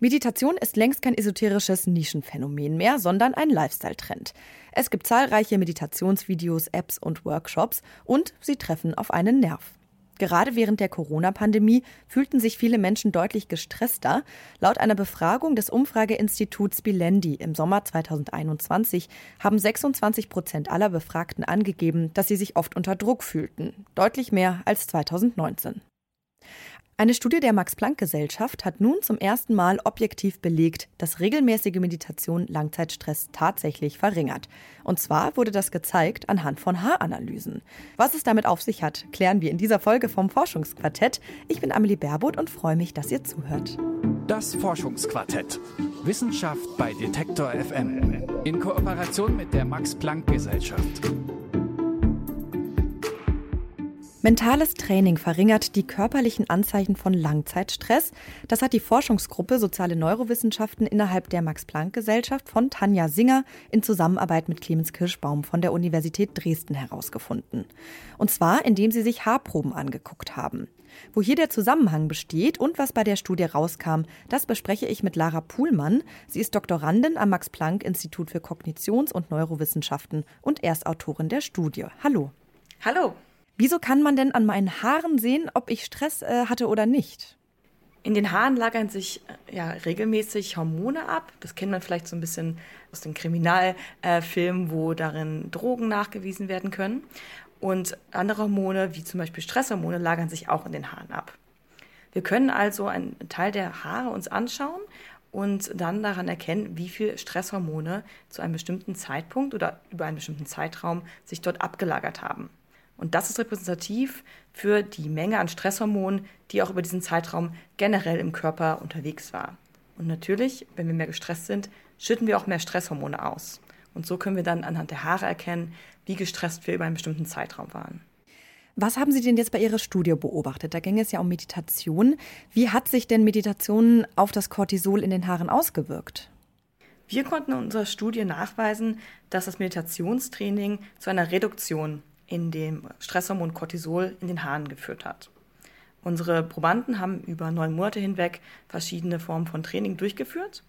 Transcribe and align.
Meditation 0.00 0.56
ist 0.56 0.76
längst 0.76 1.02
kein 1.02 1.18
esoterisches 1.18 1.88
Nischenphänomen 1.88 2.76
mehr, 2.76 3.00
sondern 3.00 3.34
ein 3.34 3.50
Lifestyle-Trend. 3.50 4.32
Es 4.70 4.90
gibt 4.90 5.08
zahlreiche 5.08 5.58
Meditationsvideos, 5.58 6.68
Apps 6.68 6.98
und 6.98 7.24
Workshops 7.24 7.82
und 8.04 8.32
sie 8.40 8.54
treffen 8.54 8.94
auf 8.94 9.10
einen 9.10 9.40
Nerv. 9.40 9.72
Gerade 10.18 10.54
während 10.54 10.78
der 10.78 10.88
Corona-Pandemie 10.88 11.82
fühlten 12.06 12.38
sich 12.38 12.58
viele 12.58 12.78
Menschen 12.78 13.10
deutlich 13.10 13.48
gestresster. 13.48 14.22
Laut 14.60 14.78
einer 14.78 14.94
Befragung 14.94 15.56
des 15.56 15.68
Umfrageinstituts 15.68 16.82
Bilendi 16.82 17.34
im 17.34 17.56
Sommer 17.56 17.84
2021 17.84 19.08
haben 19.40 19.58
26 19.58 20.28
Prozent 20.28 20.70
aller 20.70 20.90
Befragten 20.90 21.42
angegeben, 21.42 22.12
dass 22.14 22.28
sie 22.28 22.36
sich 22.36 22.54
oft 22.56 22.76
unter 22.76 22.94
Druck 22.94 23.24
fühlten. 23.24 23.84
Deutlich 23.96 24.30
mehr 24.30 24.62
als 24.64 24.86
2019. 24.86 25.80
Eine 27.00 27.14
Studie 27.14 27.38
der 27.38 27.52
Max-Planck-Gesellschaft 27.52 28.64
hat 28.64 28.80
nun 28.80 28.96
zum 29.02 29.18
ersten 29.18 29.54
Mal 29.54 29.78
objektiv 29.84 30.40
belegt, 30.40 30.88
dass 30.98 31.20
regelmäßige 31.20 31.76
Meditation 31.76 32.48
Langzeitstress 32.48 33.28
tatsächlich 33.30 33.98
verringert. 33.98 34.48
Und 34.82 34.98
zwar 34.98 35.36
wurde 35.36 35.52
das 35.52 35.70
gezeigt 35.70 36.28
anhand 36.28 36.58
von 36.58 36.82
Haaranalysen. 36.82 37.62
Was 37.96 38.14
es 38.14 38.24
damit 38.24 38.46
auf 38.46 38.62
sich 38.62 38.82
hat, 38.82 39.04
klären 39.12 39.40
wir 39.40 39.52
in 39.52 39.58
dieser 39.58 39.78
Folge 39.78 40.08
vom 40.08 40.28
Forschungsquartett. 40.28 41.20
Ich 41.46 41.60
bin 41.60 41.70
Amelie 41.70 41.94
Baerboth 41.94 42.36
und 42.36 42.50
freue 42.50 42.74
mich, 42.74 42.94
dass 42.94 43.12
ihr 43.12 43.22
zuhört. 43.22 43.78
Das 44.26 44.56
Forschungsquartett. 44.56 45.60
Wissenschaft 46.02 46.76
bei 46.78 46.94
Detektor 46.94 47.52
FM. 47.52 48.24
In 48.42 48.58
Kooperation 48.58 49.36
mit 49.36 49.54
der 49.54 49.64
Max-Planck-Gesellschaft. 49.64 51.00
Mentales 54.20 54.74
Training 54.74 55.16
verringert 55.16 55.76
die 55.76 55.86
körperlichen 55.86 56.50
Anzeichen 56.50 56.96
von 56.96 57.12
Langzeitstress. 57.12 58.10
Das 58.48 58.62
hat 58.62 58.72
die 58.72 58.80
Forschungsgruppe 58.80 59.60
Soziale 59.60 59.94
Neurowissenschaften 59.94 60.88
innerhalb 60.88 61.30
der 61.30 61.40
Max-Planck-Gesellschaft 61.40 62.48
von 62.48 62.68
Tanja 62.68 63.06
Singer 63.06 63.44
in 63.70 63.84
Zusammenarbeit 63.84 64.48
mit 64.48 64.60
Clemens 64.60 64.92
Kirschbaum 64.92 65.44
von 65.44 65.60
der 65.60 65.72
Universität 65.72 66.30
Dresden 66.34 66.74
herausgefunden. 66.74 67.64
Und 68.18 68.32
zwar, 68.32 68.64
indem 68.64 68.90
sie 68.90 69.02
sich 69.02 69.24
Haarproben 69.24 69.72
angeguckt 69.72 70.36
haben. 70.36 70.66
Wo 71.12 71.22
hier 71.22 71.36
der 71.36 71.48
Zusammenhang 71.48 72.08
besteht 72.08 72.58
und 72.58 72.76
was 72.76 72.92
bei 72.92 73.04
der 73.04 73.14
Studie 73.14 73.44
rauskam, 73.44 74.02
das 74.28 74.46
bespreche 74.46 74.86
ich 74.86 75.04
mit 75.04 75.14
Lara 75.14 75.42
Puhlmann. 75.42 76.02
Sie 76.26 76.40
ist 76.40 76.56
Doktorandin 76.56 77.16
am 77.18 77.28
Max-Planck-Institut 77.28 78.32
für 78.32 78.40
Kognitions- 78.40 79.12
und 79.12 79.30
Neurowissenschaften 79.30 80.24
und 80.42 80.64
Erstautorin 80.64 81.28
der 81.28 81.40
Studie. 81.40 81.86
Hallo. 82.02 82.32
Hallo. 82.84 83.14
Wieso 83.60 83.80
kann 83.80 84.02
man 84.02 84.14
denn 84.14 84.32
an 84.32 84.46
meinen 84.46 84.82
Haaren 84.82 85.18
sehen, 85.18 85.50
ob 85.52 85.68
ich 85.68 85.84
Stress 85.84 86.22
äh, 86.22 86.46
hatte 86.46 86.68
oder 86.68 86.86
nicht? 86.86 87.36
In 88.04 88.14
den 88.14 88.30
Haaren 88.30 88.54
lagern 88.54 88.88
sich 88.88 89.20
äh, 89.50 89.56
ja 89.56 89.70
regelmäßig 89.70 90.56
Hormone 90.56 91.08
ab. 91.08 91.32
Das 91.40 91.56
kennt 91.56 91.72
man 91.72 91.82
vielleicht 91.82 92.06
so 92.06 92.14
ein 92.14 92.20
bisschen 92.20 92.58
aus 92.92 93.00
den 93.00 93.14
Kriminalfilmen, 93.14 94.70
wo 94.70 94.94
darin 94.94 95.50
Drogen 95.50 95.88
nachgewiesen 95.88 96.46
werden 96.46 96.70
können. 96.70 97.02
Und 97.58 97.98
andere 98.12 98.42
Hormone, 98.42 98.94
wie 98.94 99.02
zum 99.02 99.18
Beispiel 99.18 99.42
Stresshormone, 99.42 99.98
lagern 99.98 100.28
sich 100.28 100.48
auch 100.48 100.64
in 100.64 100.70
den 100.70 100.92
Haaren 100.92 101.10
ab. 101.10 101.36
Wir 102.12 102.22
können 102.22 102.50
also 102.50 102.86
einen 102.86 103.16
Teil 103.28 103.50
der 103.50 103.82
Haare 103.82 104.10
uns 104.10 104.28
anschauen 104.28 104.80
und 105.32 105.72
dann 105.74 106.04
daran 106.04 106.28
erkennen, 106.28 106.78
wie 106.78 106.88
viel 106.88 107.18
Stresshormone 107.18 108.04
zu 108.28 108.40
einem 108.40 108.52
bestimmten 108.52 108.94
Zeitpunkt 108.94 109.52
oder 109.52 109.80
über 109.90 110.04
einen 110.04 110.14
bestimmten 110.14 110.46
Zeitraum 110.46 111.02
sich 111.24 111.40
dort 111.40 111.60
abgelagert 111.60 112.22
haben. 112.22 112.50
Und 112.98 113.14
das 113.14 113.30
ist 113.30 113.38
repräsentativ 113.38 114.22
für 114.52 114.82
die 114.82 115.08
Menge 115.08 115.38
an 115.38 115.48
Stresshormonen, 115.48 116.26
die 116.50 116.62
auch 116.62 116.70
über 116.70 116.82
diesen 116.82 117.00
Zeitraum 117.00 117.54
generell 117.78 118.18
im 118.18 118.32
Körper 118.32 118.82
unterwegs 118.82 119.32
war. 119.32 119.56
Und 119.96 120.06
natürlich, 120.06 120.66
wenn 120.76 120.88
wir 120.88 120.94
mehr 120.94 121.06
gestresst 121.06 121.46
sind, 121.46 121.70
schütten 121.98 122.26
wir 122.26 122.36
auch 122.36 122.46
mehr 122.46 122.58
Stresshormone 122.58 123.24
aus. 123.24 123.60
Und 123.94 124.06
so 124.06 124.18
können 124.18 124.36
wir 124.36 124.42
dann 124.42 124.64
anhand 124.64 124.90
der 124.90 125.04
Haare 125.04 125.26
erkennen, 125.26 125.72
wie 126.06 126.16
gestresst 126.16 126.66
wir 126.66 126.74
über 126.74 126.84
einen 126.84 126.94
bestimmten 126.94 127.26
Zeitraum 127.26 127.72
waren. 127.72 128.00
Was 128.76 128.96
haben 128.96 129.10
Sie 129.10 129.20
denn 129.20 129.36
jetzt 129.36 129.50
bei 129.50 129.58
Ihrer 129.58 129.80
Studie 129.80 130.14
beobachtet? 130.14 130.72
Da 130.72 130.78
ging 130.78 131.00
es 131.00 131.10
ja 131.10 131.18
um 131.18 131.26
Meditation. 131.26 132.16
Wie 132.52 132.70
hat 132.70 132.86
sich 132.86 133.08
denn 133.08 133.24
Meditation 133.24 134.06
auf 134.14 134.30
das 134.30 134.50
Cortisol 134.50 135.02
in 135.02 135.10
den 135.10 135.26
Haaren 135.26 135.50
ausgewirkt? 135.50 136.30
Wir 137.08 137.24
konnten 137.24 137.52
in 137.52 137.58
unserer 137.58 137.86
Studie 137.86 138.24
nachweisen, 138.24 139.00
dass 139.30 139.46
das 139.46 139.58
Meditationstraining 139.58 140.78
zu 140.98 141.10
einer 141.10 141.32
Reduktion 141.32 142.02
in 142.28 142.50
dem 142.50 142.84
Stresshormon 143.00 143.54
Cortisol 143.54 144.16
in 144.20 144.28
den 144.28 144.44
Haaren 144.44 144.68
geführt 144.68 145.04
hat. 145.04 145.30
Unsere 146.02 146.42
Probanden 146.42 147.00
haben 147.00 147.20
über 147.22 147.50
neun 147.50 147.72
Monate 147.72 147.98
hinweg 147.98 148.40
verschiedene 148.68 149.18
Formen 149.18 149.46
von 149.46 149.62
Training 149.62 149.96
durchgeführt 149.96 150.62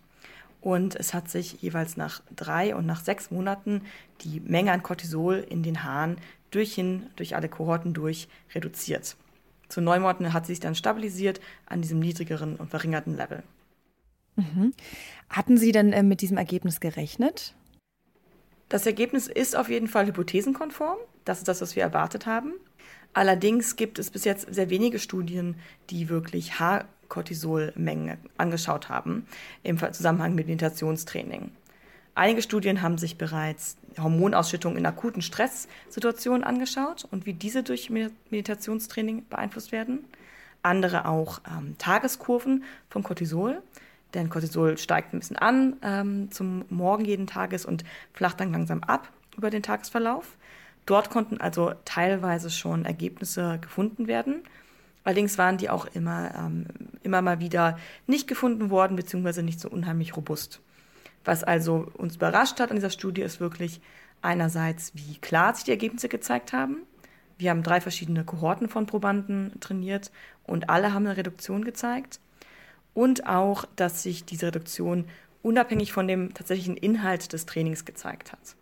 und 0.61 0.95
es 0.95 1.13
hat 1.13 1.29
sich 1.29 1.61
jeweils 1.61 1.97
nach 1.97 2.21
drei 2.35 2.75
und 2.75 2.85
nach 2.85 3.03
sechs 3.03 3.31
Monaten 3.31 3.81
die 4.21 4.39
Menge 4.39 4.71
an 4.71 4.83
Cortisol 4.83 5.45
in 5.49 5.63
den 5.63 5.83
Haaren 5.83 6.17
durchhin, 6.51 7.05
durch 7.15 7.35
alle 7.35 7.47
Kohorten 7.47 7.93
durch 7.93 8.27
reduziert. 8.55 9.15
Zu 9.67 9.81
neun 9.81 10.01
Monaten 10.01 10.33
hat 10.33 10.47
sie 10.47 10.53
sich 10.53 10.59
dann 10.59 10.75
stabilisiert 10.75 11.39
an 11.67 11.81
diesem 11.81 11.99
niedrigeren 11.99 12.55
und 12.55 12.71
verringerten 12.71 13.15
Level. 13.15 13.43
Mhm. 14.35 14.73
Hatten 15.29 15.57
Sie 15.57 15.71
denn 15.71 15.93
äh, 15.93 16.01
mit 16.01 16.21
diesem 16.21 16.37
Ergebnis 16.37 16.79
gerechnet? 16.79 17.53
Das 18.67 18.85
Ergebnis 18.85 19.27
ist 19.27 19.55
auf 19.55 19.69
jeden 19.69 19.87
Fall 19.87 20.07
hypothesenkonform. 20.07 20.97
Das 21.29 21.37
ist 21.37 21.47
das, 21.47 21.61
was 21.61 21.75
wir 21.75 21.83
erwartet 21.83 22.25
haben. 22.25 22.53
Allerdings 23.13 23.75
gibt 23.75 23.99
es 23.99 24.09
bis 24.09 24.25
jetzt 24.25 24.51
sehr 24.51 24.71
wenige 24.71 24.97
Studien, 24.97 25.57
die 25.91 26.09
wirklich 26.09 26.59
Haarcortisolmengen 26.59 28.17
angeschaut 28.37 28.89
haben 28.89 29.27
im 29.61 29.77
Zusammenhang 29.77 30.33
mit 30.33 30.47
Meditationstraining. 30.47 31.51
Einige 32.15 32.41
Studien 32.41 32.81
haben 32.81 32.97
sich 32.97 33.19
bereits 33.19 33.77
Hormonausschüttung 33.99 34.75
in 34.75 34.87
akuten 34.87 35.21
Stresssituationen 35.21 36.43
angeschaut 36.43 37.07
und 37.11 37.27
wie 37.27 37.33
diese 37.33 37.61
durch 37.61 37.91
Meditationstraining 37.91 39.27
beeinflusst 39.29 39.71
werden. 39.71 40.05
Andere 40.63 41.07
auch 41.07 41.41
ähm, 41.47 41.75
Tageskurven 41.77 42.63
von 42.89 43.03
Cortisol. 43.03 43.61
Denn 44.15 44.31
Cortisol 44.31 44.79
steigt 44.79 45.13
ein 45.13 45.19
bisschen 45.19 45.37
an 45.37 45.75
ähm, 45.83 46.31
zum 46.31 46.65
Morgen 46.69 47.05
jeden 47.05 47.27
Tages 47.27 47.67
und 47.67 47.83
flacht 48.15 48.39
dann 48.39 48.51
langsam 48.51 48.83
ab 48.83 49.09
über 49.37 49.51
den 49.51 49.61
Tagesverlauf. 49.61 50.38
Dort 50.89 51.11
konnten 51.11 51.39
also 51.39 51.73
teilweise 51.85 52.49
schon 52.49 52.83
Ergebnisse 52.83 53.59
gefunden 53.61 54.07
werden. 54.07 54.41
Allerdings 55.03 55.37
waren 55.37 55.57
die 55.57 55.69
auch 55.69 55.85
immer, 55.85 56.33
ähm, 56.35 56.65
immer 57.03 57.21
mal 57.21 57.39
wieder 57.39 57.77
nicht 58.07 58.27
gefunden 58.27 58.71
worden, 58.71 58.95
beziehungsweise 58.95 59.43
nicht 59.43 59.59
so 59.59 59.69
unheimlich 59.69 60.17
robust. 60.17 60.61
Was 61.23 61.43
also 61.43 61.91
uns 61.93 62.15
überrascht 62.15 62.59
hat 62.59 62.71
an 62.71 62.77
dieser 62.77 62.89
Studie 62.89 63.21
ist 63.21 63.39
wirklich 63.39 63.81
einerseits, 64.23 64.95
wie 64.95 65.19
klar 65.19 65.53
sich 65.53 65.65
die 65.65 65.71
Ergebnisse 65.71 66.09
gezeigt 66.09 66.53
haben. 66.53 66.77
Wir 67.37 67.51
haben 67.51 67.61
drei 67.61 67.81
verschiedene 67.81 68.25
Kohorten 68.25 68.67
von 68.67 68.87
Probanden 68.87 69.59
trainiert 69.59 70.11
und 70.43 70.71
alle 70.71 70.91
haben 70.91 71.05
eine 71.05 71.17
Reduktion 71.17 71.63
gezeigt 71.63 72.19
und 72.95 73.27
auch, 73.27 73.65
dass 73.75 74.01
sich 74.01 74.25
diese 74.25 74.47
Reduktion 74.47 75.05
unabhängig 75.43 75.93
von 75.93 76.07
dem 76.07 76.33
tatsächlichen 76.33 76.77
Inhalt 76.77 77.31
des 77.31 77.45
Trainings 77.45 77.85
gezeigt 77.85 78.31
hat. 78.31 78.55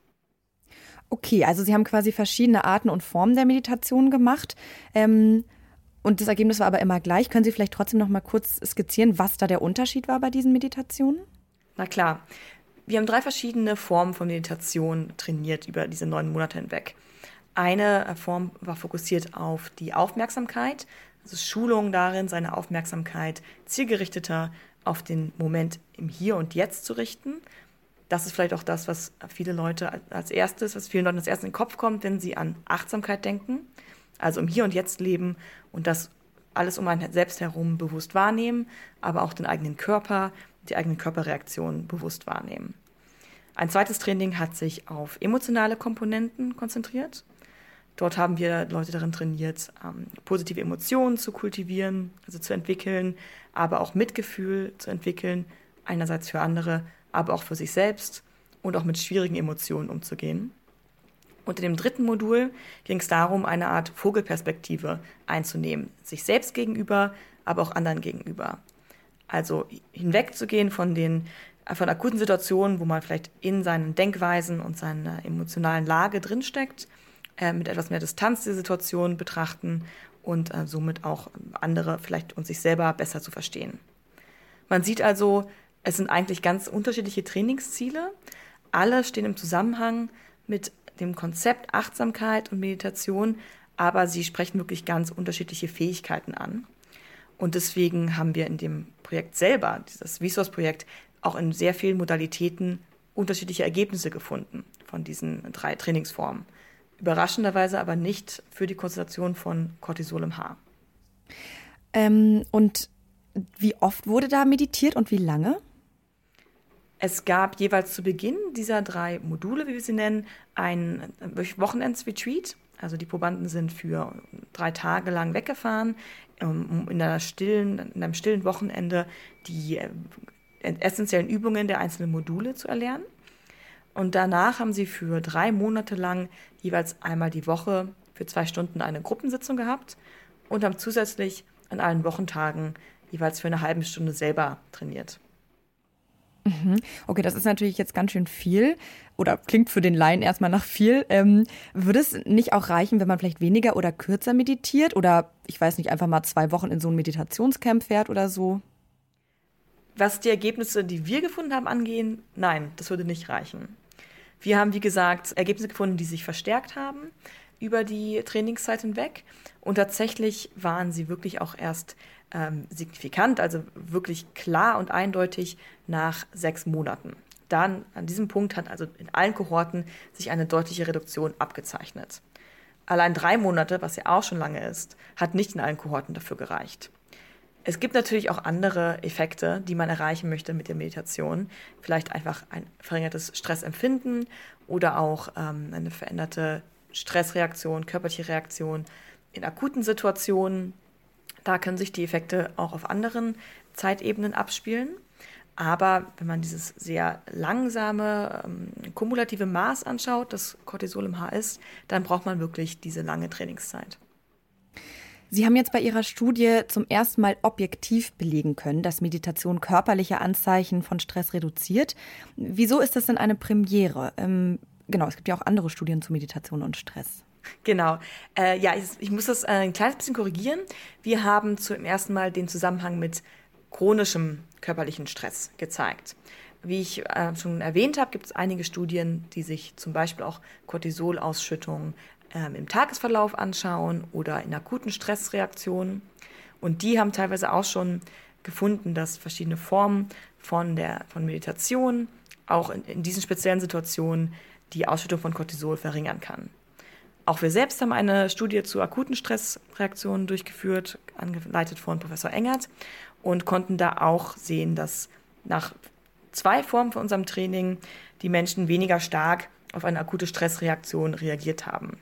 Okay, 1.10 1.46
also 1.46 1.64
Sie 1.64 1.74
haben 1.74 1.84
quasi 1.84 2.12
verschiedene 2.12 2.66
Arten 2.66 2.90
und 2.90 3.02
Formen 3.04 3.36
der 3.36 3.46
Meditation 3.46 4.12
gemacht. 4.12 4.56
Ähm, 4.94 5.46
und 6.04 6.22
das 6.22 6.28
Ergebnis 6.28 6.60
war 6.60 6.68
aber 6.68 6.80
immer 6.80 7.00
gleich. 7.00 7.30
Können 7.30 7.44
Sie 7.44 7.52
vielleicht 7.52 7.74
trotzdem 7.74 8.00
noch 8.00 8.08
mal 8.08 8.22
kurz 8.22 8.60
skizzieren, 8.66 9.20
was 9.20 9.38
da 9.38 9.48
der 9.48 9.62
Unterschied 9.62 10.08
war 10.08 10.20
bei 10.20 10.30
diesen 10.30 10.54
Meditationen? 10.54 11.20
Na 11.76 11.86
klar. 11.86 12.22
Wir 12.86 13.00
haben 13.00 13.06
drei 13.06 13.22
verschiedene 13.22 13.76
Formen 13.76 14.14
von 14.14 14.28
Meditation 14.28 15.12
trainiert 15.18 15.68
über 15.68 15.90
diese 15.90 16.06
neun 16.06 16.32
Monate 16.32 16.60
hinweg. 16.60 16.96
Eine 17.54 18.16
Form 18.16 18.52
war 18.62 18.78
fokussiert 18.78 19.34
auf 19.34 19.70
die 19.72 19.94
Aufmerksamkeit, 19.94 20.88
also 21.24 21.36
Schulung 21.36 21.92
darin, 21.92 22.30
seine 22.30 22.56
Aufmerksamkeit 22.56 23.42
zielgerichteter 23.66 24.54
auf 24.86 25.04
den 25.04 25.34
Moment 25.38 25.80
im 25.98 26.08
Hier 26.08 26.38
und 26.38 26.56
Jetzt 26.56 26.86
zu 26.86 26.94
richten. 26.94 27.42
Das 28.10 28.26
ist 28.26 28.34
vielleicht 28.34 28.54
auch 28.54 28.64
das, 28.64 28.88
was 28.88 29.12
viele 29.28 29.52
Leute 29.52 30.02
als 30.10 30.32
erstes, 30.32 30.76
was 30.76 30.88
vielen 30.88 31.06
Leuten 31.06 31.18
als 31.18 31.28
erstes 31.28 31.44
in 31.44 31.50
den 31.50 31.56
Kopf 31.56 31.78
kommt, 31.78 32.04
wenn 32.04 32.20
sie 32.20 32.38
an 32.38 32.56
Achtsamkeit 32.66 33.26
denken. 33.26 33.60
Also 34.18 34.40
im 34.40 34.48
Hier 34.48 34.64
und 34.64 34.74
Jetzt 34.74 35.02
leben 35.02 35.36
und 35.72 35.88
das 35.88 36.10
alles 36.54 36.78
um 36.78 36.88
einen 36.88 37.12
selbst 37.12 37.40
herum 37.40 37.78
bewusst 37.78 38.16
wahrnehmen, 38.16 38.68
aber 39.02 39.22
auch 39.22 39.34
den 39.34 39.46
eigenen 39.46 39.78
Körper, 39.78 40.32
die 40.70 40.76
eigenen 40.76 40.98
Körperreaktionen 40.98 41.88
bewusst 41.88 42.28
wahrnehmen. 42.28 42.74
Ein 43.56 43.70
zweites 43.70 44.00
Training 44.00 44.38
hat 44.40 44.56
sich 44.56 44.88
auf 44.90 45.18
emotionale 45.20 45.76
Komponenten 45.76 46.56
konzentriert. 46.56 47.24
Dort 47.96 48.18
haben 48.18 48.38
wir 48.38 48.68
Leute 48.70 48.92
darin 48.92 49.12
trainiert, 49.12 49.74
ähm, 49.84 50.06
positive 50.26 50.62
Emotionen 50.62 51.18
zu 51.18 51.32
kultivieren, 51.32 52.12
also 52.28 52.38
zu 52.38 52.54
entwickeln, 52.54 53.16
aber 53.54 53.82
auch 53.82 53.96
Mitgefühl 53.96 54.74
zu 54.78 54.92
entwickeln, 54.92 55.46
einerseits 55.86 56.30
für 56.30 56.42
andere, 56.42 56.84
aber 57.18 57.34
auch 57.34 57.44
für 57.44 57.56
sich 57.56 57.72
selbst 57.72 58.24
und 58.62 58.78
auch 58.78 58.84
mit 58.84 58.98
schwierigen 58.98 59.36
Emotionen 59.36 59.90
umzugehen. 59.90 60.52
Und 61.46 61.60
in 61.60 61.64
dem 61.64 61.76
dritten 61.76 62.04
Modul 62.04 62.52
ging 62.84 63.00
es 63.00 63.08
darum, 63.08 63.46
eine 63.46 63.70
Art 63.70 63.90
Vogelperspektive 63.96 65.00
einzunehmen, 65.26 65.90
sich 66.04 66.24
selbst 66.24 66.54
gegenüber, 66.54 67.14
aber 67.46 67.62
auch 67.62 67.72
anderen 67.72 68.02
gegenüber. 68.02 68.60
Also 69.28 69.66
hinwegzugehen 69.92 70.72
von 70.72 70.94
den 70.94 71.26
von 71.74 71.90
akuten 71.90 72.18
Situationen, 72.18 72.80
wo 72.80 72.86
man 72.86 73.02
vielleicht 73.02 73.30
in 73.42 73.62
seinen 73.62 73.94
Denkweisen 73.94 74.62
und 74.62 74.78
seiner 74.78 75.26
emotionalen 75.26 75.86
Lage 75.86 76.22
drinsteckt, 76.22 76.88
äh, 77.36 77.52
mit 77.52 77.68
etwas 77.68 77.90
mehr 77.90 78.00
Distanz 78.00 78.46
die 78.46 78.54
Situation 78.54 79.18
betrachten 79.18 79.84
und 80.24 80.54
äh, 80.54 80.66
somit 80.66 81.04
auch 81.04 81.30
andere 81.60 82.00
vielleicht 82.00 82.38
und 82.38 82.48
sich 82.48 82.62
selber 82.62 82.94
besser 82.94 83.22
zu 83.22 83.32
verstehen. 83.32 83.80
Man 84.70 84.84
sieht 84.84 85.02
also, 85.02 85.50
es 85.88 85.96
sind 85.96 86.10
eigentlich 86.10 86.42
ganz 86.42 86.68
unterschiedliche 86.68 87.24
Trainingsziele. 87.24 88.12
Alle 88.74 89.06
stehen 89.06 89.24
im 89.24 89.38
Zusammenhang 89.38 90.10
mit 90.46 90.74
dem 91.00 91.16
Konzept 91.16 91.74
Achtsamkeit 91.74 92.52
und 92.52 92.60
Meditation, 92.60 93.38
aber 93.78 94.06
sie 94.06 94.26
sprechen 94.26 94.58
wirklich 94.58 94.84
ganz 94.84 95.12
unterschiedliche 95.12 95.70
Fähigkeiten 95.70 96.34
an. 96.34 96.68
Und 97.38 97.56
deswegen 97.56 98.18
haben 98.18 98.36
wir 98.36 98.48
in 98.48 98.58
dem 98.58 98.88
Projekt 99.02 99.38
selber, 99.38 99.82
dieses 99.88 100.18
Vsauce-Projekt, 100.18 100.86
auch 101.22 101.38
in 101.38 101.54
sehr 101.54 101.74
vielen 101.74 101.98
Modalitäten 101.98 102.80
unterschiedliche 103.14 103.64
Ergebnisse 103.64 104.10
gefunden 104.10 104.66
von 104.88 105.06
diesen 105.06 105.54
drei 105.54 105.76
Trainingsformen. 105.76 106.46
Überraschenderweise 107.00 107.80
aber 107.80 107.96
nicht 107.96 108.44
für 108.52 108.68
die 108.68 108.76
Konzentration 108.76 109.36
von 109.36 109.70
Cortisol 109.80 110.24
im 110.24 110.36
Haar. 110.36 110.58
Ähm, 111.94 112.44
und 112.52 112.90
wie 113.58 113.76
oft 113.76 114.06
wurde 114.06 114.28
da 114.28 114.44
meditiert 114.44 114.98
und 114.98 115.12
wie 115.12 115.18
lange? 115.18 115.62
Es 117.00 117.26
gab 117.26 117.60
jeweils 117.60 117.94
zu 117.94 118.02
Beginn 118.02 118.38
dieser 118.56 118.82
drei 118.82 119.20
Module, 119.20 119.68
wie 119.68 119.74
wir 119.74 119.82
sie 119.82 119.94
nennen, 119.94 120.26
ein 120.56 121.14
Wochenendsretreat. 121.58 122.58
Also 122.80 122.98
die 122.98 123.06
Probanden 123.06 123.50
sind 123.50 123.72
für 123.72 124.14
drei 124.54 124.72
Tage 124.72 125.12
lang 125.12 125.34
weggefahren, 125.34 125.96
um 126.42 126.88
in, 126.90 127.02
einer 127.02 127.20
stillen, 127.20 127.92
in 127.94 128.04
einem 128.04 128.14
stillen 128.14 128.44
Wochenende 128.44 129.06
die 129.48 129.78
äh, 129.78 129.90
essentiellen 130.62 131.30
Übungen 131.30 131.68
der 131.68 131.80
einzelnen 131.80 132.12
Module 132.12 132.56
zu 132.56 132.68
erlernen. 132.68 133.04
Und 133.94 134.14
danach 134.14 134.60
haben 134.60 134.74
sie 134.74 134.86
für 134.86 135.22
drei 135.22 135.52
Monate 135.52 135.96
lang 135.96 136.30
jeweils 136.62 137.02
einmal 137.02 137.32
die 137.32 137.48
Woche 137.48 137.88
für 138.14 138.26
zwei 138.26 138.46
Stunden 138.46 138.82
eine 138.82 139.02
Gruppensitzung 139.02 139.58
gehabt 139.58 139.98
und 140.50 140.64
haben 140.64 140.78
zusätzlich 140.78 141.46
an 141.70 141.80
allen 141.80 142.04
Wochentagen 142.04 142.76
jeweils 143.12 143.40
für 143.40 143.48
eine 143.48 143.62
halbe 143.62 143.84
Stunde 143.84 144.14
selber 144.14 144.58
trainiert. 144.72 145.20
Mhm. 146.48 146.78
Okay, 147.08 147.22
das 147.22 147.36
ist 147.36 147.46
natürlich 147.46 147.78
jetzt 147.78 147.94
ganz 147.94 148.12
schön 148.12 148.28
viel 148.28 148.78
oder 149.18 149.38
klingt 149.38 149.70
für 149.70 149.82
den 149.82 149.94
Laien 149.94 150.22
erstmal 150.22 150.50
nach 150.50 150.64
viel. 150.64 151.06
Ähm, 151.10 151.44
würde 151.74 152.00
es 152.00 152.14
nicht 152.26 152.54
auch 152.54 152.70
reichen, 152.70 153.00
wenn 153.00 153.08
man 153.08 153.20
vielleicht 153.20 153.42
weniger 153.42 153.76
oder 153.76 153.92
kürzer 153.92 154.34
meditiert 154.34 154.96
oder 154.96 155.32
ich 155.46 155.60
weiß 155.60 155.78
nicht, 155.78 155.92
einfach 155.92 156.08
mal 156.08 156.24
zwei 156.24 156.52
Wochen 156.52 156.72
in 156.72 156.80
so 156.80 156.90
ein 156.90 156.96
Meditationscamp 156.96 157.84
fährt 157.84 158.10
oder 158.10 158.30
so? 158.30 158.62
Was 159.98 160.20
die 160.20 160.30
Ergebnisse, 160.30 160.84
die 160.84 161.08
wir 161.08 161.22
gefunden 161.22 161.54
haben, 161.54 161.68
angehen, 161.68 162.24
nein, 162.36 162.72
das 162.76 162.90
würde 162.90 163.04
nicht 163.04 163.30
reichen. 163.30 163.76
Wir 164.40 164.60
haben, 164.60 164.74
wie 164.74 164.80
gesagt, 164.80 165.34
Ergebnisse 165.34 165.68
gefunden, 165.68 165.98
die 165.98 166.06
sich 166.06 166.24
verstärkt 166.24 166.76
haben 166.76 167.10
über 167.60 167.84
die 167.84 168.22
Trainingszeit 168.24 168.82
hinweg. 168.82 169.24
Und 169.62 169.76
tatsächlich 169.76 170.52
waren 170.56 170.92
sie 170.92 171.08
wirklich 171.08 171.42
auch 171.42 171.58
erst 171.58 171.96
ähm, 172.32 172.68
signifikant, 172.70 173.40
also 173.40 173.64
wirklich 173.76 174.34
klar 174.34 174.78
und 174.78 174.92
eindeutig 174.92 175.58
nach 175.88 176.26
sechs 176.34 176.66
Monaten. 176.66 177.16
Dann 177.50 177.86
an 177.94 178.06
diesem 178.06 178.28
Punkt 178.28 178.58
hat 178.58 178.70
also 178.70 178.86
in 178.98 179.14
allen 179.14 179.34
Kohorten 179.34 179.86
sich 180.14 180.32
eine 180.32 180.46
deutliche 180.46 180.88
Reduktion 180.88 181.34
abgezeichnet. 181.40 182.22
Allein 182.86 183.14
drei 183.14 183.38
Monate, 183.38 183.82
was 183.82 183.96
ja 183.96 184.06
auch 184.06 184.24
schon 184.24 184.40
lange 184.40 184.66
ist, 184.66 184.98
hat 185.16 185.36
nicht 185.36 185.56
in 185.56 185.62
allen 185.62 185.78
Kohorten 185.78 186.14
dafür 186.14 186.38
gereicht. 186.38 186.90
Es 187.64 187.82
gibt 187.82 187.94
natürlich 187.94 188.30
auch 188.30 188.46
andere 188.46 189.04
Effekte, 189.04 189.60
die 189.60 189.76
man 189.76 189.90
erreichen 189.90 190.30
möchte 190.30 190.54
mit 190.54 190.70
der 190.70 190.76
Meditation. 190.76 191.50
Vielleicht 191.82 192.14
einfach 192.14 192.46
ein 192.50 192.66
verringertes 192.80 193.32
Stressempfinden 193.34 194.26
oder 194.68 195.00
auch 195.00 195.30
ähm, 195.36 195.72
eine 195.74 195.92
veränderte 195.92 196.62
Stressreaktion, 196.94 197.86
körperliche 197.86 198.30
Reaktion 198.30 198.86
in 199.34 199.44
akuten 199.44 199.84
Situationen, 199.84 200.74
da 201.48 201.58
können 201.58 201.78
sich 201.78 201.92
die 201.92 202.04
Effekte 202.04 202.52
auch 202.58 202.74
auf 202.74 202.90
anderen 202.90 203.36
Zeitebenen 203.74 204.34
abspielen. 204.34 204.90
Aber 205.56 206.12
wenn 206.18 206.28
man 206.28 206.42
dieses 206.42 206.68
sehr 206.78 207.24
langsame, 207.32 208.44
ähm, 208.46 208.94
kumulative 208.94 209.48
Maß 209.48 209.84
anschaut, 209.84 210.32
das 210.34 210.58
Cortisol 210.66 211.06
im 211.06 211.20
Haar 211.20 211.34
ist, 211.34 211.60
dann 211.88 212.04
braucht 212.04 212.26
man 212.26 212.40
wirklich 212.40 212.80
diese 212.80 213.02
lange 213.02 213.30
Trainingszeit. 213.30 213.98
Sie 215.30 215.46
haben 215.46 215.56
jetzt 215.56 215.72
bei 215.72 215.80
Ihrer 215.80 216.04
Studie 216.04 216.62
zum 216.68 216.86
ersten 216.88 217.22
Mal 217.22 217.38
objektiv 217.42 218.14
belegen 218.14 218.56
können, 218.56 218.84
dass 218.84 219.02
Meditation 219.02 219.60
körperliche 219.60 220.22
Anzeichen 220.22 220.84
von 220.84 221.00
Stress 221.00 221.34
reduziert. 221.34 221.96
Wieso 222.36 222.80
ist 222.80 222.96
das 222.96 223.08
denn 223.08 223.18
eine 223.18 223.36
Premiere? 223.36 224.14
Ähm, 224.18 224.60
genau, 224.88 225.08
es 225.08 225.16
gibt 225.16 225.28
ja 225.28 225.36
auch 225.36 225.42
andere 225.42 225.70
Studien 225.70 226.02
zu 226.02 226.14
Meditation 226.14 226.62
und 226.62 226.78
Stress. 226.78 227.24
Genau. 227.64 228.00
Äh, 228.38 228.58
ja, 228.60 228.76
ich, 228.76 228.84
ich, 229.00 229.12
muss 229.12 229.26
das 229.26 229.44
äh, 229.44 229.48
ein 229.48 229.74
kleines 229.74 229.98
bisschen 229.98 230.16
korrigieren. 230.16 230.60
Wir 231.04 231.24
haben 231.24 231.58
zum 231.58 231.86
ersten 231.86 232.14
Mal 232.14 232.32
den 232.32 232.48
Zusammenhang 232.48 233.00
mit 233.00 233.24
chronischem 233.72 234.44
körperlichen 234.62 235.08
Stress 235.08 235.52
gezeigt. 235.58 236.16
Wie 236.64 236.82
ich 236.82 237.08
äh, 237.10 237.36
schon 237.36 237.62
erwähnt 237.62 237.98
habe, 237.98 238.12
gibt 238.12 238.26
es 238.26 238.32
einige 238.32 238.64
Studien, 238.64 239.26
die 239.34 239.44
sich 239.44 239.76
zum 239.76 239.94
Beispiel 239.94 240.26
auch 240.26 240.42
Cortisolausschüttung 240.66 241.94
ähm, 242.34 242.56
im 242.56 242.68
Tagesverlauf 242.68 243.38
anschauen 243.38 244.06
oder 244.12 244.42
in 244.44 244.54
akuten 244.54 244.92
Stressreaktionen. 244.92 246.02
Und 246.60 246.82
die 246.82 247.00
haben 247.00 247.12
teilweise 247.12 247.54
auch 247.54 247.64
schon 247.64 248.02
gefunden, 248.44 248.94
dass 248.94 249.18
verschiedene 249.18 249.58
Formen 249.58 250.10
von, 250.40 250.76
der, 250.76 251.06
von 251.10 251.26
Meditation 251.26 252.08
auch 252.48 252.70
in, 252.70 252.84
in 252.86 253.04
diesen 253.04 253.22
speziellen 253.22 253.60
Situationen 253.60 254.34
die 254.74 254.88
Ausschüttung 254.88 255.20
von 255.20 255.34
Cortisol 255.34 255.78
verringern 255.78 256.20
kann. 256.20 256.50
Auch 257.28 257.42
wir 257.42 257.52
selbst 257.52 257.82
haben 257.82 257.92
eine 257.92 258.30
Studie 258.30 258.64
zu 258.64 258.82
akuten 258.82 259.14
Stressreaktionen 259.14 260.28
durchgeführt, 260.28 260.98
angeleitet 261.18 261.78
von 261.78 262.00
Professor 262.00 262.32
Engert, 262.32 262.70
und 263.22 263.44
konnten 263.44 263.76
da 263.76 263.98
auch 263.98 264.38
sehen, 264.38 264.76
dass 264.76 265.10
nach 265.44 265.76
zwei 266.32 266.64
Formen 266.64 266.94
von 266.94 267.02
unserem 267.02 267.26
Training 267.26 267.80
die 268.22 268.30
Menschen 268.30 268.70
weniger 268.70 269.02
stark 269.02 269.50
auf 269.74 269.84
eine 269.84 270.00
akute 270.00 270.26
Stressreaktion 270.26 271.16
reagiert 271.16 271.66
haben. 271.66 271.98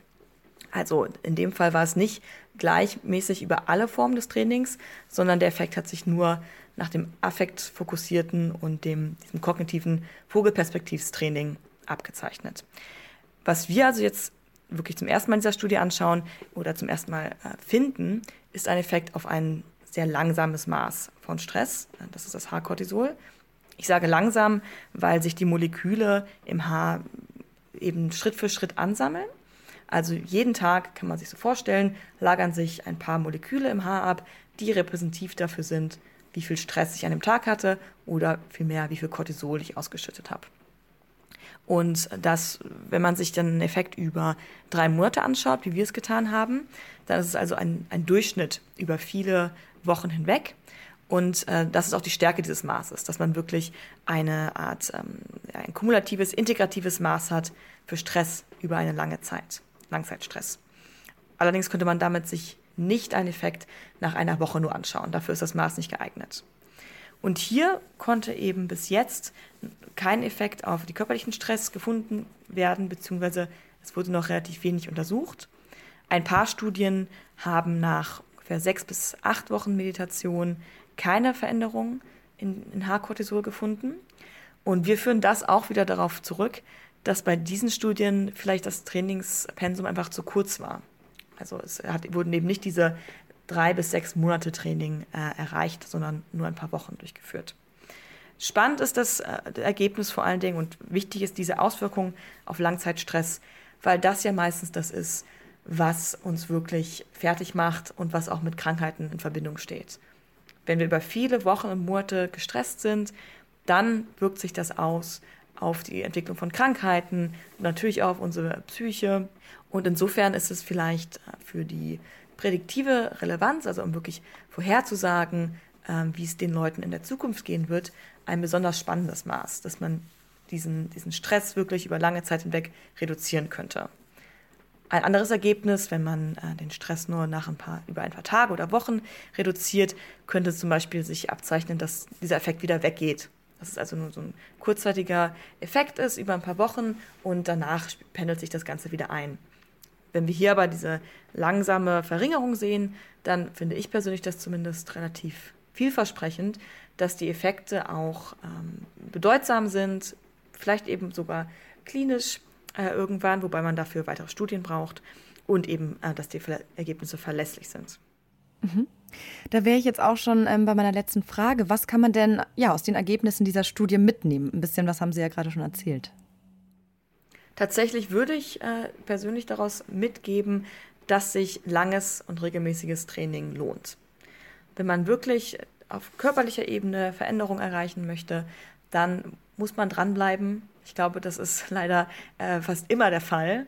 Also 0.72 1.08
in 1.24 1.34
dem 1.34 1.54
Fall 1.54 1.74
war 1.74 1.82
es 1.82 1.96
nicht 1.96 2.22
gleichmäßig 2.60 3.42
über 3.42 3.68
alle 3.68 3.88
Formen 3.88 4.16
des 4.16 4.28
Trainings, 4.28 4.78
sondern 5.08 5.40
der 5.40 5.48
Effekt 5.48 5.76
hat 5.76 5.88
sich 5.88 6.06
nur 6.06 6.40
nach 6.76 6.90
dem 6.90 7.12
affektfokussierten 7.22 8.52
und 8.52 8.86
dem 8.86 9.18
diesem 9.24 9.42
kognitiven 9.42 10.06
Vogelperspektivstraining 10.28 11.58
abgezeichnet. 11.88 12.64
Was 13.44 13.70
wir 13.70 13.88
also 13.88 14.04
jetzt 14.04 14.32
wirklich 14.78 14.98
zum 14.98 15.08
ersten 15.08 15.32
Mal 15.32 15.36
in 15.36 15.42
dieser 15.42 15.54
Studie 15.54 15.78
anschauen 15.78 16.24
oder 16.54 16.76
zum 16.76 16.88
ersten 16.88 17.12
Mal 17.12 17.28
äh, 17.44 17.50
finden, 17.66 18.22
ist 18.54 18.68
ein 18.68 18.78
Effekt 18.78 19.16
auf 19.16 19.26
ein 19.26 19.64
sehr 19.90 20.06
langsames 20.06 20.68
Maß 20.68 21.12
von 21.22 21.40
Stress. 21.40 21.88
Das 22.12 22.26
ist 22.26 22.36
das 22.36 22.52
Haarkortisol. 22.52 23.16
Ich 23.78 23.88
sage 23.88 24.08
langsam, 24.08 24.62
weil 24.94 25.22
sich 25.22 25.36
die 25.36 25.46
Moleküle 25.46 26.28
im 26.46 26.68
Haar 26.68 27.02
eben 27.80 28.12
Schritt 28.12 28.36
für 28.36 28.50
Schritt 28.50 28.78
ansammeln. 28.78 29.26
Also 29.88 30.14
jeden 30.14 30.54
Tag 30.54 30.96
kann 30.96 31.08
man 31.08 31.18
sich 31.18 31.30
so 31.30 31.38
vorstellen, 31.38 31.96
lagern 32.20 32.54
sich 32.54 32.88
ein 32.88 32.98
paar 32.98 33.20
Moleküle 33.20 33.70
im 33.70 33.84
Haar 33.84 34.04
ab, 34.04 34.28
die 34.60 34.72
repräsentativ 34.72 35.36
dafür 35.36 35.64
sind, 35.64 36.00
wie 36.34 36.42
viel 36.42 36.58
Stress 36.58 36.96
ich 36.96 37.06
an 37.06 37.12
dem 37.12 37.22
Tag 37.22 37.48
hatte 37.48 37.78
oder 38.06 38.40
vielmehr, 38.50 38.90
wie 38.90 38.98
viel 38.98 39.10
Cortisol 39.10 39.62
ich 39.62 39.78
ausgeschüttet 39.78 40.32
habe. 40.32 40.48
Und 41.68 42.10
das, 42.22 42.60
wenn 42.90 43.02
man 43.02 43.16
sich 43.16 43.32
dann 43.32 43.48
einen 43.48 43.62
Effekt 43.62 43.98
über 43.98 44.38
drei 44.70 44.88
Monate 44.88 45.24
anschaut, 45.24 45.62
wie 45.64 45.74
wir 45.74 45.84
es 45.84 45.94
getan 45.94 46.32
haben, 46.32 46.68
dann 47.08 47.20
ist 47.20 47.28
es 47.28 47.36
also 47.36 47.56
ein, 47.56 47.88
ein 47.90 48.06
Durchschnitt 48.06 48.62
über 48.78 48.98
viele 48.98 49.52
Wochen 49.84 50.10
hinweg. 50.10 50.56
Und 51.08 51.48
äh, 51.48 51.68
das 51.72 51.88
ist 51.88 51.94
auch 51.94 52.02
die 52.02 52.10
Stärke 52.10 52.42
dieses 52.42 52.64
Maßes, 52.64 53.04
dass 53.04 53.20
man 53.20 53.36
wirklich 53.36 53.72
eine 54.06 54.56
Art, 54.56 54.92
ähm, 54.94 55.20
ein 55.54 55.74
kumulatives, 55.74 56.34
integratives 56.34 57.00
Maß 57.00 57.32
hat 57.32 57.52
für 57.86 57.98
Stress 57.98 58.44
über 58.62 58.78
eine 58.78 58.92
lange 58.92 59.22
Zeit, 59.22 59.62
Langzeitstress. 59.92 60.60
Allerdings 61.38 61.70
könnte 61.70 61.86
man 61.86 62.00
damit 62.00 62.28
sich 62.28 62.58
nicht 62.78 63.14
einen 63.14 63.30
Effekt 63.30 63.68
nach 64.00 64.16
einer 64.16 64.40
Woche 64.40 64.60
nur 64.60 64.74
anschauen. 64.74 65.12
Dafür 65.12 65.34
ist 65.34 65.42
das 65.42 65.54
Maß 65.54 65.78
nicht 65.78 65.92
geeignet. 65.92 66.44
Und 67.26 67.40
hier 67.40 67.82
konnte 67.98 68.34
eben 68.34 68.68
bis 68.68 68.90
jetzt 68.90 69.34
kein 69.96 70.22
Effekt 70.22 70.68
auf 70.68 70.86
die 70.86 70.94
körperlichen 70.94 71.34
Stress 71.34 71.72
gefunden 71.72 72.28
werden, 72.50 72.88
beziehungsweise 72.88 73.48
es 73.82 73.96
wurde 73.96 74.12
noch 74.12 74.30
relativ 74.30 74.64
wenig 74.64 74.90
untersucht. 74.90 75.50
Ein 76.08 76.24
paar 76.24 76.46
Studien 76.46 77.08
haben 77.38 77.80
nach 77.80 78.22
ungefähr 78.34 78.60
sechs 78.60 78.86
bis 78.86 79.18
acht 79.24 79.50
Wochen 79.50 79.76
Meditation 79.76 80.58
keine 80.98 81.34
Veränderung 81.34 82.02
in, 82.38 82.72
in 82.72 82.86
Haarkortisol 82.86 83.42
gefunden. 83.42 83.96
Und 84.64 84.86
wir 84.86 84.96
führen 84.96 85.20
das 85.20 85.42
auch 85.42 85.72
wieder 85.72 85.84
darauf 85.84 86.22
zurück, 86.22 86.62
dass 87.04 87.24
bei 87.24 87.36
diesen 87.36 87.72
Studien 87.72 88.34
vielleicht 88.36 88.68
das 88.68 88.84
Trainingspensum 88.84 89.88
einfach 89.88 90.10
zu 90.10 90.22
kurz 90.22 90.60
war. 90.60 90.84
Also 91.40 91.58
es 91.58 91.80
hat, 91.84 92.14
wurden 92.14 92.32
eben 92.34 92.46
nicht 92.46 92.66
diese 92.66 92.96
drei 93.48 93.74
bis 93.74 93.92
sechs 93.92 94.16
Monate 94.16 94.52
Training 94.52 95.06
äh, 95.14 95.38
erreicht, 95.38 95.88
sondern 95.88 96.24
nur 96.32 96.48
ein 96.48 96.56
paar 96.56 96.72
Wochen 96.72 96.98
durchgeführt. 96.98 97.56
Spannend 98.40 98.82
ist 98.82 98.98
das 98.98 99.20
äh, 99.20 99.40
Ergebnis 99.62 100.12
vor 100.12 100.24
allen 100.24 100.40
Dingen 100.40 100.58
und 100.58 100.78
wichtig 100.82 101.22
ist 101.22 101.38
diese 101.38 101.60
Auswirkung 101.60 102.14
auf 102.46 102.60
Langzeitstress, 102.60 103.40
weil 103.82 104.00
das 104.00 104.24
ja 104.24 104.32
meistens 104.32 104.72
das 104.72 104.92
ist, 104.92 105.26
was 105.66 106.16
uns 106.16 106.50
wirklich 106.50 107.06
fertig 107.12 107.56
macht 107.56 107.94
und 107.98 108.14
was 108.14 108.30
auch 108.30 108.42
mit 108.42 108.58
Krankheiten 108.58 109.10
in 109.12 109.20
Verbindung 109.20 109.58
steht. 109.58 110.00
Wenn 110.66 110.80
wir 110.80 110.86
über 110.86 111.02
viele 111.02 111.46
Wochen 111.46 111.68
und 111.68 111.86
Monate 111.86 112.28
gestresst 112.32 112.82
sind, 112.82 113.14
dann 113.66 114.08
wirkt 114.20 114.40
sich 114.40 114.54
das 114.54 114.78
aus 114.78 115.22
auf 115.60 115.84
die 115.84 116.02
Entwicklung 116.02 116.38
von 116.38 116.52
Krankheiten, 116.52 117.34
natürlich 117.60 118.04
auch 118.04 118.10
auf 118.10 118.20
unsere 118.20 118.62
Psyche. 118.68 119.28
Und 119.70 119.88
insofern 119.88 120.34
ist 120.34 120.52
es 120.52 120.62
vielleicht 120.62 121.20
für 121.44 121.66
die 121.66 122.00
prädiktive 122.38 123.12
Relevanz, 123.22 123.68
also 123.68 123.84
um 123.84 123.94
wirklich 123.94 124.22
vorherzusagen, 124.50 125.60
ähm, 125.88 126.14
wie 126.16 126.24
es 126.24 126.38
den 126.38 126.52
Leuten 126.52 126.84
in 126.84 126.92
der 126.92 127.04
Zukunft 127.04 127.46
gehen 127.46 127.70
wird, 127.70 127.92
ein 128.26 128.42
besonders 128.42 128.80
spannendes 128.80 129.26
Maß, 129.26 129.62
dass 129.62 129.80
man 129.80 130.02
diesen, 130.52 130.90
diesen 130.92 131.12
Stress 131.12 131.56
wirklich 131.56 131.86
über 131.86 132.00
lange 132.00 132.24
Zeit 132.24 132.44
hinweg 132.44 132.72
reduzieren 133.00 133.50
könnte. 133.50 133.90
Ein 134.90 135.04
anderes 135.04 135.32
Ergebnis, 135.32 135.90
wenn 135.90 136.04
man 136.04 136.38
äh, 136.38 136.56
den 136.56 136.70
Stress 136.70 137.08
nur 137.08 137.26
nach 137.26 137.48
ein 137.48 137.56
paar, 137.56 137.82
über 137.88 138.04
ein 138.04 138.12
paar 138.12 138.24
Tage 138.24 138.54
oder 138.54 138.72
Wochen 138.72 139.02
reduziert, 139.38 139.96
könnte 140.28 140.54
zum 140.54 140.70
Beispiel 140.70 141.04
sich 141.04 141.32
abzeichnen, 141.32 141.78
dass 141.78 142.06
dieser 142.22 142.36
Effekt 142.36 142.62
wieder 142.62 142.84
weggeht. 142.84 143.30
Dass 143.66 143.72
es 143.72 143.78
also 143.80 143.96
nur 143.96 144.12
so 144.12 144.22
ein 144.22 144.34
kurzzeitiger 144.60 145.36
Effekt 145.60 145.98
ist 145.98 146.18
über 146.18 146.36
ein 146.36 146.42
paar 146.42 146.60
Wochen 146.60 146.98
und 147.24 147.48
danach 147.48 147.90
pendelt 148.14 148.40
sich 148.40 148.52
das 148.52 148.64
Ganze 148.64 148.92
wieder 148.92 149.10
ein. 149.10 149.40
Wenn 150.14 150.28
wir 150.28 150.36
hier 150.36 150.52
aber 150.52 150.68
diese 150.68 151.02
langsame 151.34 152.04
Verringerung 152.04 152.56
sehen, 152.56 152.96
dann 153.24 153.52
finde 153.54 153.76
ich 153.76 153.90
persönlich 153.90 154.22
das 154.22 154.38
zumindest 154.38 154.96
relativ 154.96 155.54
vielversprechend, 155.74 156.60
dass 156.96 157.18
die 157.18 157.28
Effekte 157.28 157.90
auch 157.90 158.36
ähm, 158.44 158.86
bedeutsam 159.12 159.68
sind, 159.68 160.16
vielleicht 160.54 160.88
eben 160.88 161.12
sogar 161.12 161.50
klinisch 161.86 162.40
äh, 162.78 162.90
irgendwann, 162.90 163.42
wobei 163.42 163.62
man 163.62 163.76
dafür 163.76 164.06
weitere 164.08 164.30
Studien 164.30 164.64
braucht 164.64 165.02
und 165.48 165.68
eben, 165.68 165.98
äh, 166.02 166.14
dass 166.14 166.30
die 166.30 166.40
Ergebnisse 166.76 167.18
verlässlich 167.18 167.68
sind. 167.68 168.00
Mhm. 168.62 168.88
Da 169.50 169.66
wäre 169.66 169.78
ich 169.78 169.86
jetzt 169.86 170.00
auch 170.00 170.18
schon 170.18 170.48
ähm, 170.48 170.66
bei 170.66 170.76
meiner 170.76 170.92
letzten 170.92 171.24
Frage. 171.24 171.70
Was 171.70 171.88
kann 171.88 172.02
man 172.02 172.12
denn 172.12 172.42
ja 172.56 172.74
aus 172.74 172.84
den 172.84 172.96
Ergebnissen 172.96 173.46
dieser 173.46 173.64
Studie 173.64 173.98
mitnehmen? 173.98 174.52
Ein 174.54 174.62
bisschen 174.62 174.88
was 174.88 175.02
haben 175.02 175.14
Sie 175.14 175.22
ja 175.22 175.28
gerade 175.28 175.52
schon 175.52 175.62
erzählt. 175.62 176.12
Tatsächlich 177.56 178.12
würde 178.12 178.34
ich 178.34 178.62
äh, 178.62 178.90
persönlich 179.06 179.46
daraus 179.46 179.84
mitgeben, 179.88 180.66
dass 181.08 181.32
sich 181.32 181.62
langes 181.66 182.24
und 182.28 182.42
regelmäßiges 182.42 183.06
Training 183.06 183.56
lohnt. 183.56 183.98
Wenn 184.76 184.86
man 184.86 185.08
wirklich 185.08 185.58
auf 185.88 186.12
körperlicher 186.18 186.68
Ebene 186.68 187.14
Veränderungen 187.14 187.62
erreichen 187.62 188.08
möchte, 188.08 188.46
dann 188.92 189.38
muss 189.58 189.78
man 189.78 189.90
dranbleiben. 189.90 190.64
Ich 190.86 190.96
glaube, 190.96 191.22
das 191.22 191.38
ist 191.38 191.66
leider 191.70 192.10
äh, 192.38 192.62
fast 192.62 192.86
immer 192.90 193.10
der 193.10 193.22
Fall. 193.22 193.66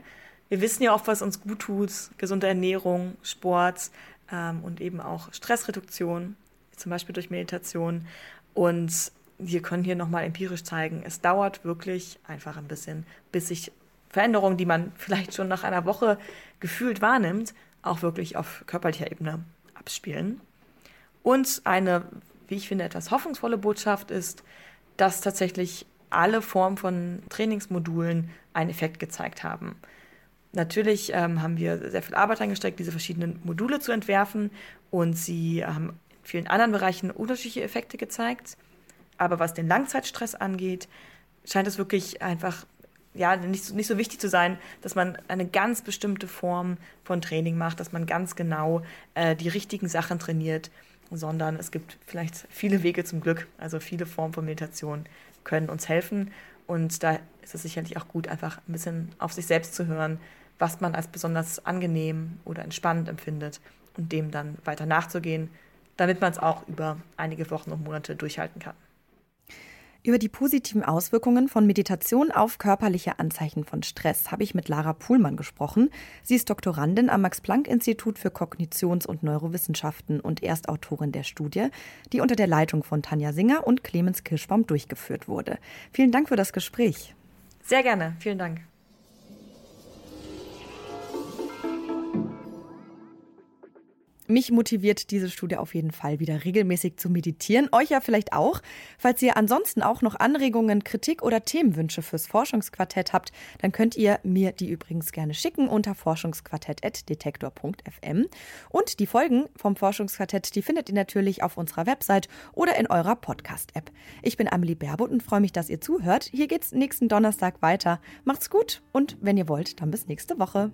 Wir 0.50 0.62
wissen 0.62 0.84
ja 0.84 0.94
auch, 0.94 1.08
was 1.08 1.22
uns 1.22 1.42
gut 1.42 1.60
tut. 1.60 1.92
Gesunde 2.18 2.48
Ernährung, 2.48 3.16
Sport 3.22 3.92
ähm, 4.32 4.64
und 4.64 4.82
eben 4.82 5.00
auch 5.00 5.34
Stressreduktion, 5.34 6.36
zum 6.76 6.90
Beispiel 6.90 7.14
durch 7.14 7.30
Meditation. 7.30 8.06
Und 8.54 9.12
wir 9.38 9.62
können 9.62 9.84
hier 9.84 9.96
nochmal 9.96 10.24
empirisch 10.24 10.64
zeigen, 10.64 11.04
es 11.06 11.22
dauert 11.22 11.64
wirklich 11.64 12.20
einfach 12.28 12.58
ein 12.58 12.68
bisschen, 12.68 13.06
bis 13.32 13.50
sich 13.50 13.72
Veränderungen, 14.10 14.58
die 14.58 14.66
man 14.66 14.92
vielleicht 14.98 15.34
schon 15.34 15.48
nach 15.48 15.64
einer 15.64 15.86
Woche 15.86 16.18
gefühlt 16.60 17.02
wahrnimmt, 17.02 17.54
auch 17.82 18.02
wirklich 18.02 18.36
auf 18.36 18.64
körperlicher 18.66 19.12
Ebene 19.12 19.44
abspielen. 19.76 20.42
Und 21.24 21.62
eine, 21.66 22.04
wie 22.48 22.56
ich 22.56 22.68
finde, 22.68 22.86
etwas 22.86 23.12
hoffnungsvolle 23.12 23.58
Botschaft 23.58 24.12
ist, 24.12 24.44
dass 24.98 25.22
tatsächlich 25.22 25.86
alle 26.10 26.42
Formen 26.42 26.78
von 26.78 27.22
Trainingsmodulen 27.30 28.30
einen 28.54 28.70
Effekt 28.70 29.00
gezeigt 29.00 29.44
haben. 29.44 29.76
Natürlich 30.58 31.14
ähm, 31.14 31.44
haben 31.44 31.58
wir 31.58 31.92
sehr 31.92 32.02
viel 32.02 32.16
Arbeit 32.16 32.42
reingesteckt, 32.42 32.80
diese 32.80 32.90
verschiedenen 32.90 33.40
Module 33.44 33.80
zu 33.80 33.92
entwerfen 33.92 34.50
und 34.90 35.16
sie 35.16 35.64
haben 35.64 35.90
in 35.90 35.96
vielen 36.24 36.48
anderen 36.48 36.72
Bereichen 36.72 37.12
unterschiedliche 37.12 37.62
Effekte 37.62 37.98
gezeigt. 37.98 38.58
Aber 39.20 39.38
was 39.38 39.54
den 39.54 39.68
Langzeitstress 39.68 40.34
angeht, 40.34 40.88
scheint 41.46 41.68
es 41.68 41.78
wirklich 41.78 42.24
einfach 42.24 42.66
ja, 43.14 43.36
nicht, 43.36 43.72
nicht 43.76 43.86
so 43.86 44.00
wichtig 44.00 44.20
zu 44.20 44.30
sein, 44.30 44.58
dass 44.82 44.96
man 44.96 45.20
eine 45.28 45.48
ganz 45.48 45.84
bestimmte 45.84 46.28
Form 46.28 46.78
von 47.04 47.22
Training 47.22 47.56
macht, 47.56 47.80
dass 47.80 47.92
man 47.92 48.08
ganz 48.08 48.36
genau 48.36 48.82
äh, 49.14 49.36
die 49.36 49.50
richtigen 49.50 49.88
Sachen 49.88 50.18
trainiert 50.18 50.72
sondern 51.12 51.56
es 51.56 51.72
gibt 51.72 51.98
vielleicht 52.06 52.48
viele 52.50 52.84
Wege 52.84 53.04
zum 53.04 53.22
Glück. 53.22 53.48
Also 53.58 53.80
viele 53.80 54.06
Formen 54.06 54.34
von 54.34 54.44
Meditation 54.44 55.06
können 55.44 55.70
uns 55.70 55.88
helfen. 55.88 56.32
Und 56.68 57.02
da 57.02 57.20
ist 57.42 57.56
es 57.56 57.64
sicherlich 57.64 57.98
auch 57.98 58.08
gut, 58.08 58.28
einfach 58.28 58.58
ein 58.68 58.74
bisschen 58.74 59.10
auf 59.20 59.34
sich 59.34 59.48
selbst 59.48 59.74
zu 59.74 59.88
hören, 59.88 60.20
was 60.60 60.82
man 60.82 60.96
als 60.96 61.08
besonders 61.08 61.66
angenehm 61.66 62.40
oder 62.46 62.64
entspannend 62.64 63.10
empfindet 63.10 63.62
und 63.96 64.12
dem 64.12 64.32
dann 64.32 64.58
weiter 64.66 64.86
nachzugehen, 64.86 65.50
damit 65.96 66.22
man 66.22 66.32
es 66.32 66.40
auch 66.40 66.68
über 66.68 66.98
einige 67.16 67.50
Wochen 67.52 67.72
und 67.72 67.84
Monate 67.84 68.16
durchhalten 68.16 68.60
kann. 68.62 68.76
Über 70.04 70.20
die 70.20 70.30
positiven 70.30 70.84
Auswirkungen 70.84 71.48
von 71.48 71.66
Meditation 71.66 72.32
auf 72.32 72.58
körperliche 72.58 73.20
Anzeichen 73.20 73.66
von 73.66 73.84
Stress 73.84 74.32
habe 74.32 74.44
ich 74.44 74.54
mit 74.54 74.70
Lara 74.70 74.94
Puhlmann 74.94 75.36
gesprochen. 75.36 75.90
Sie 76.24 76.36
ist 76.36 76.50
Doktorandin 76.50 77.10
am 77.10 77.22
Max-Planck-Institut 77.22 78.20
für 78.20 78.30
Kognitions- 78.30 79.08
und 79.08 79.24
Neurowissenschaften 79.24 80.20
und 80.20 80.44
Erstautorin 80.44 81.12
der 81.12 81.24
Studie, 81.24 81.68
die 82.14 82.22
unter 82.22 82.36
der 82.36 82.48
Leitung 82.48 82.84
von 82.84 83.02
Tanja 83.02 83.34
Singer 83.34 83.66
und 83.66 83.84
Clemens 83.84 84.24
Kirschbaum 84.24 84.66
durchgeführt 84.68 85.28
wurde. 85.28 85.58
Vielen 85.92 86.12
Dank 86.12 86.30
für 86.30 86.36
das 86.36 86.54
Gespräch. 86.54 87.16
Sehr 87.64 87.84
gerne. 87.84 88.16
Vielen 88.20 88.38
Dank. 88.38 88.62
Mich 94.30 94.52
motiviert 94.52 95.12
diese 95.12 95.30
Studie 95.30 95.56
auf 95.56 95.74
jeden 95.74 95.92
Fall 95.92 96.20
wieder 96.20 96.44
regelmäßig 96.44 96.98
zu 96.98 97.10
meditieren. 97.10 97.70
Euch 97.72 97.92
ja 97.92 98.02
vielleicht 98.02 98.34
auch. 98.34 98.62
Falls 98.98 99.22
ihr 99.22 99.38
ansonsten 99.38 99.82
auch 99.82 100.02
noch 100.02 100.16
Anregungen, 100.16 100.84
Kritik 100.84 101.24
oder 101.24 101.46
Themenwünsche 101.46 102.02
fürs 102.02 102.28
Forschungsquartett 102.28 103.14
habt, 103.14 103.32
dann 103.60 103.72
könnt 103.72 103.96
ihr 103.96 104.20
mir 104.24 104.52
die 104.52 104.70
übrigens 104.70 105.14
gerne 105.14 105.34
schicken 105.34 105.70
unter 105.70 105.96
forschungsquartett.detektor.fm. 105.96 108.26
Und 108.70 109.00
die 109.00 109.08
Folgen 109.08 109.46
vom 109.56 109.78
Forschungsquartett, 109.78 110.56
die 110.56 110.62
findet 110.62 110.90
ihr 110.90 110.96
natürlich 110.96 111.42
auf 111.42 111.56
unserer 111.56 111.86
Website 111.86 112.28
oder 112.52 112.78
in 112.78 112.88
eurer 112.88 113.16
Podcast-App. 113.16 113.92
Ich 114.24 114.36
bin 114.36 114.52
Amelie 114.52 114.76
Berbot 114.76 115.10
und 115.10 115.24
freue 115.24 115.40
mich, 115.40 115.54
dass 115.54 115.70
ihr 115.70 115.80
zuhört. 115.80 116.30
Hier 116.34 116.48
geht's 116.48 116.74
nächsten 116.74 117.08
Donnerstag 117.08 117.62
weiter. 117.62 118.02
Macht's 118.26 118.50
gut 118.50 118.82
und 118.92 119.16
wenn 119.22 119.38
ihr 119.38 119.48
wollt, 119.48 119.80
dann 119.80 119.90
bis 119.90 120.08
nächste 120.08 120.38
Woche. 120.38 120.74